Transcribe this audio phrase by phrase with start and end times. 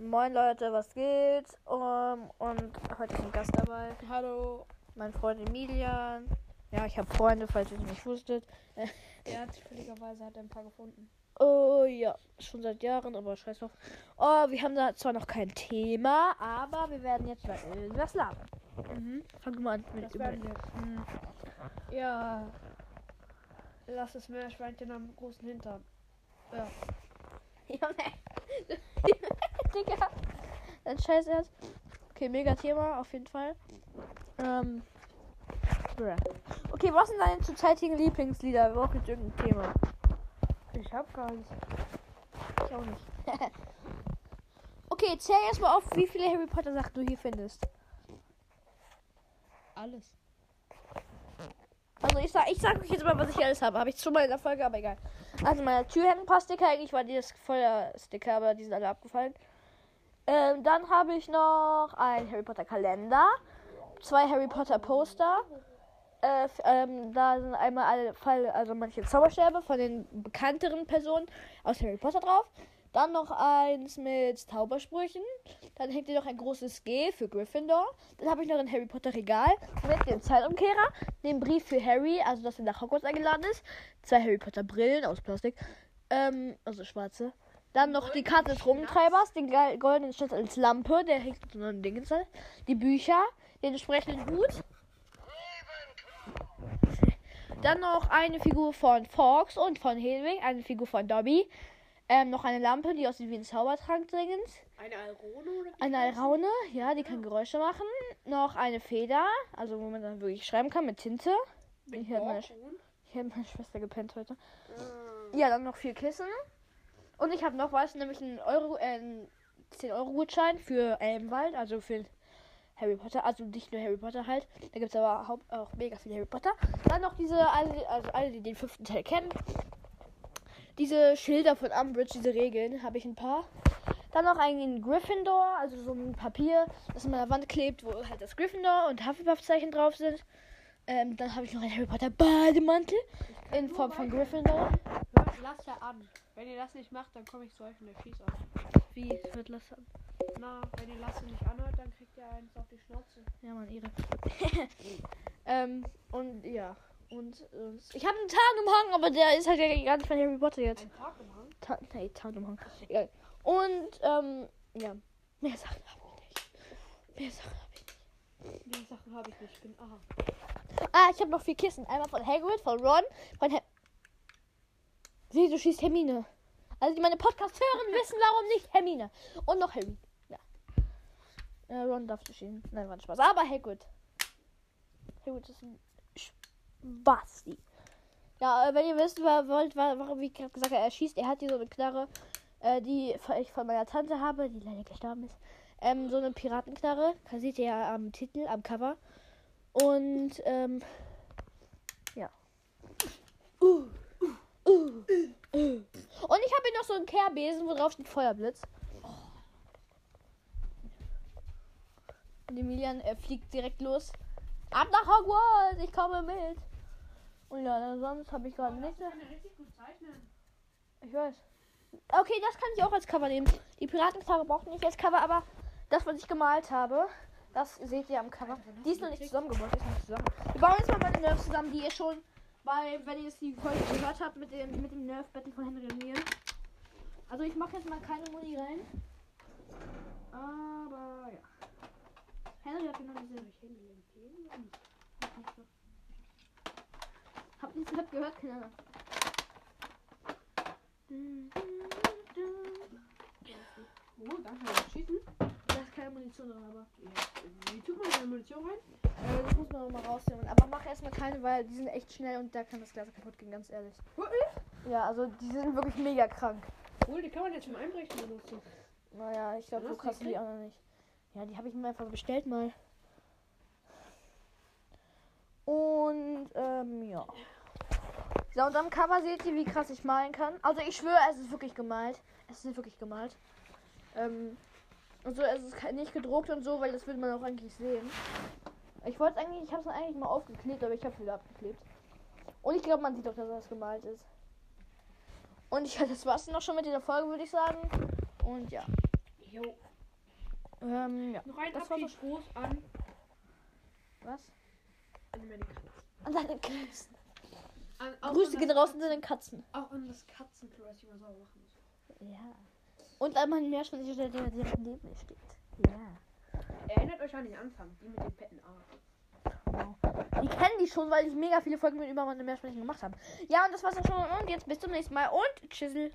[0.00, 1.44] Moin Leute, was geht?
[1.66, 3.90] Um, und heute ist ein Gast dabei.
[4.08, 4.64] Hallo.
[4.94, 6.26] Mein Freund Emilian.
[6.70, 8.42] Ja, ich habe Freunde, falls ihr es nicht wusstet.
[8.76, 11.10] Hat zufälligerweise hat er ein paar gefunden.
[11.38, 13.72] Oh ja, schon seit Jahren, aber scheiß drauf.
[14.16, 18.48] Oh, wir haben da zwar noch kein Thema, aber wir werden jetzt mal irgendwas labern.
[18.94, 19.22] Mhm.
[19.40, 20.24] Fang du mal an mit Das über.
[20.24, 20.80] werden wir.
[20.80, 21.06] Hm.
[21.90, 22.46] Ja.
[23.86, 25.84] Lass das Meerschweinchen am großen Hintern.
[26.54, 26.66] Ja.
[27.68, 29.34] Junge.
[29.74, 30.10] Digga.
[30.84, 31.52] Ein scheiß Ernst.
[32.10, 33.54] Okay, mega Thema, auf jeden Fall.
[34.38, 34.82] Ähm.
[36.72, 38.68] Okay, was sind deine zurzeitigen Lieblingslieder?
[38.68, 39.74] Wir brauchen jetzt irgendein Thema.
[40.72, 41.50] Ich hab gar nicht.
[42.64, 43.04] Ich auch nicht.
[44.88, 47.66] okay, zähl erstmal auf, wie viele Harry Potter Sachen du hier findest.
[49.74, 50.10] Alles.
[52.02, 53.78] Also ich sag, ich sag euch jetzt mal, was ich alles habe.
[53.78, 54.96] Habe ich schon mal in der Folge, aber egal.
[55.44, 59.34] Also meine Türhängen ein paar Sticker, eigentlich war dieses Feuersticker, aber die sind alle abgefallen.
[60.26, 63.26] Ähm, dann habe ich noch ein Harry Potter Kalender,
[64.00, 65.40] zwei Harry Potter Poster.
[66.22, 71.26] Äh, ähm, da sind einmal alle Fall, also manche Zauberstäbe von den bekannteren Personen
[71.64, 72.46] aus Harry Potter drauf.
[72.92, 75.22] Dann noch eins mit Zaubersprüchen.
[75.76, 77.86] Dann hängt hier noch ein großes G für Gryffindor.
[78.18, 79.50] Dann habe ich noch ein Harry Potter Regal
[79.88, 80.88] mit dem Zeitumkehrer,
[81.22, 83.64] den Brief für Harry, also dass er nach Hogwarts eingeladen ist.
[84.02, 85.54] Zwei Harry Potter Brillen aus Plastik,
[86.10, 87.32] ähm, also schwarze.
[87.72, 91.58] Dann noch die Karte des Rumtreibers, den goldenen Schlüssel als Lampe, der hängt mit so
[91.62, 92.12] einem Ding ins
[92.66, 93.22] Die Bücher,
[93.62, 94.48] den entsprechenden Hut.
[97.62, 101.48] Dann noch eine Figur von Fox und von Hedwig, eine Figur von Dobby.
[102.08, 104.48] Ähm, noch eine Lampe, die aussieht wie ein Zaubertrank dringend.
[104.76, 107.86] Eine Alrone oder Eine Alraune, ja, die kann Geräusche machen.
[108.24, 109.24] Noch eine Feder,
[109.56, 111.30] also wo man dann wirklich schreiben kann mit Tinte.
[111.92, 112.52] Hier hat meine, Sch-
[113.04, 114.36] hier hat meine Schwester gepennt heute.
[115.38, 116.26] Ja, dann noch vier Kissen.
[117.20, 119.28] Und ich habe noch was, nämlich einen Euro, äh, einen
[119.78, 122.04] 10-Euro-Gutschein für Elbenwald, also für
[122.76, 124.48] Harry Potter, also nicht nur Harry Potter halt.
[124.72, 126.52] Da gibt es aber haupt, auch mega viel Harry Potter.
[126.88, 129.28] Dann noch diese, also alle, die den fünften Teil kennen.
[130.78, 133.44] Diese Schilder von Umbridge, diese Regeln, habe ich ein paar.
[134.12, 136.64] Dann noch einen Gryffindor, also so ein Papier,
[136.94, 140.24] das an meiner Wand klebt, wo halt das Gryffindor und Hufflepuff-Zeichen drauf sind.
[140.86, 142.98] Ähm, dann habe ich noch einen Harry Potter Bademantel
[143.52, 144.70] in Form von Gryffindor.
[145.40, 146.08] Lasse an.
[146.34, 148.82] Wenn ihr das nicht macht, dann komme ich zu euch und der schießt euch.
[148.94, 149.86] Wie wird Lasse an?
[150.38, 153.24] Na, wenn ihr Lasse nicht anhört, dann kriegt ihr eins auf die Schnauze.
[153.42, 153.86] Ja, man, ihre.
[155.46, 156.76] ähm, und ja.
[157.10, 160.38] Und, und ich habe einen Tarnumhang, aber der ist halt ja gar nicht von Harry
[160.38, 160.84] Potter jetzt.
[160.84, 161.50] Ein Tag im Hang.
[161.60, 162.58] Ta nee, Tarnumhang.
[162.82, 163.08] Egal.
[163.42, 164.94] Und, ähm, ja.
[165.40, 167.18] Mehr Sachen habe ich nicht.
[167.18, 168.76] Mehr Sachen habe ich nicht.
[168.76, 169.54] Die Sachen habe ich nicht.
[169.54, 169.98] Ich bin aha.
[170.92, 171.86] Ah, ich habe noch vier Kissen.
[171.86, 173.02] Einmal von Hagrid, von Ron,
[173.38, 173.62] von Her
[175.32, 176.24] Du schießt Hermine.
[176.80, 179.10] Also die meine Podcasts hören, wissen warum nicht Hermine.
[179.46, 179.96] Und noch Harry.
[180.28, 180.38] Ja.
[181.68, 182.62] Äh, Ron darf du schießen.
[182.72, 183.18] Nein, war ein Spaß.
[183.18, 183.86] Aber Hagrid.
[185.26, 185.78] Hagrid ist ein
[186.82, 187.56] Basti.
[188.40, 190.90] Ja, äh, wenn ihr wisst, wer wollt, wa- warum, wie ich gerade gesagt habe, er
[190.90, 192.08] schießt, er hat hier so eine Knarre,
[192.60, 195.36] äh, die ich von meiner Tante habe, die leider gestorben ist.
[195.82, 197.14] Ähm, so eine Piratenknarre.
[197.30, 198.96] Das seht ihr ja am Titel, am Cover.
[199.74, 200.80] Und, ähm,
[202.14, 202.30] ja.
[203.60, 203.84] Uh.
[205.52, 208.62] Und ich habe hier noch so einen Kehrbesen, wo drauf steht Feuerblitz.
[212.48, 214.12] Und Emilian äh, fliegt direkt los.
[214.70, 216.58] Ab nach Hogwarts, ich komme mit.
[217.48, 219.10] Und ja, sonst habe ich gerade nichts mehr.
[219.76, 220.28] zeichnen.
[221.02, 221.34] Ich weiß.
[222.12, 223.50] Okay, das kann ich auch als Cover nehmen.
[223.80, 225.42] Die Piratenknarre braucht nicht als Cover, aber
[225.88, 227.08] das, was ich gemalt habe,
[227.52, 228.58] das seht ihr am Cover.
[228.84, 230.24] Die ist noch nicht zusammengebaut, die ist noch nicht zusammen.
[230.52, 232.18] Wir bauen jetzt mal meine Nerfs zusammen, die ihr schon,
[232.70, 235.86] weil, wenn ihr jetzt die Folge gehört habt mit dem, mit dem Nerf-Betten von Henry
[235.86, 236.14] und mir.
[237.28, 238.80] Also ich mache jetzt mal keine Muni rein.
[240.30, 241.40] Aber ja.
[242.62, 243.38] Henry hat genau diese.
[245.20, 245.62] Hab so.
[247.60, 248.36] Habt ihr es gehört?
[248.40, 248.70] Keine Ahnung.
[254.22, 255.18] Oh, danke fürs Schießen.
[255.38, 256.10] Da ist keine
[256.40, 256.86] Munition drin, aber.
[257.02, 258.78] Ja, Wie tut man seine Munition rein?
[259.04, 260.48] Äh, das muss man noch mal rausnehmen.
[260.48, 263.36] Aber mach erstmal keine, weil die sind echt schnell und da kann das Glas kaputt
[263.38, 263.94] gehen, ganz ehrlich.
[264.16, 264.42] Wirklich?
[264.88, 266.62] Ja, also die sind wirklich mega krank.
[267.06, 268.60] Cool, die kann man jetzt zum Einbrechen benutzen.
[269.12, 270.76] Naja, ich glaube, so krass die auch noch nicht.
[271.34, 272.72] Ja, die habe ich mir einfach bestellt mal.
[275.64, 277.26] Und, ähm, ja.
[278.54, 280.54] So, und am Cover seht ihr, wie krass ich malen kann.
[280.62, 282.20] Also, ich schwöre, es ist wirklich gemalt.
[282.48, 283.36] Es ist wirklich gemalt.
[284.16, 284.56] Ähm,
[285.24, 288.08] also, es ist nicht gedruckt und so, weil das würde man auch eigentlich sehen.
[289.06, 291.82] Ich wollte eigentlich, ich habe es eigentlich mal aufgeklebt, aber ich habe es wieder abgeklebt.
[292.62, 294.24] Und ich glaube, man sieht auch, dass das gemalt ist.
[295.70, 297.78] Und ich, das war's dann noch schon mit dieser Folge, würde ich sagen.
[298.44, 298.84] Und ja.
[299.50, 299.62] Jo.
[300.82, 301.42] Ähm, ja.
[301.44, 302.82] Noch ein Das war so Abschiedsgruß an,
[304.24, 304.40] Was?
[305.32, 305.90] an meine Katzen.
[306.24, 307.14] An deine Katzen.
[307.98, 309.62] An, Grüße gehen raus an deine Katzen.
[309.72, 312.30] Auch an das Katzenklo, das ich immer sauber machen muss.
[312.30, 312.54] Ja.
[313.18, 315.36] Und an meinen Meerschweinchen, der direkt neben mir steht.
[315.86, 315.92] Ja.
[316.88, 319.54] Erinnert euch an den Anfang, die mit dem fetten Arsch.
[319.66, 319.94] Wow.
[320.42, 323.16] Die kennen die schon, weil ich mega viele Folgen mit über meine Meerschweinchen gemacht habe.
[323.48, 324.16] Ja, und das war's dann schon.
[324.40, 325.28] Und jetzt bis zum nächsten Mal.
[325.28, 326.12] Und tschüssel.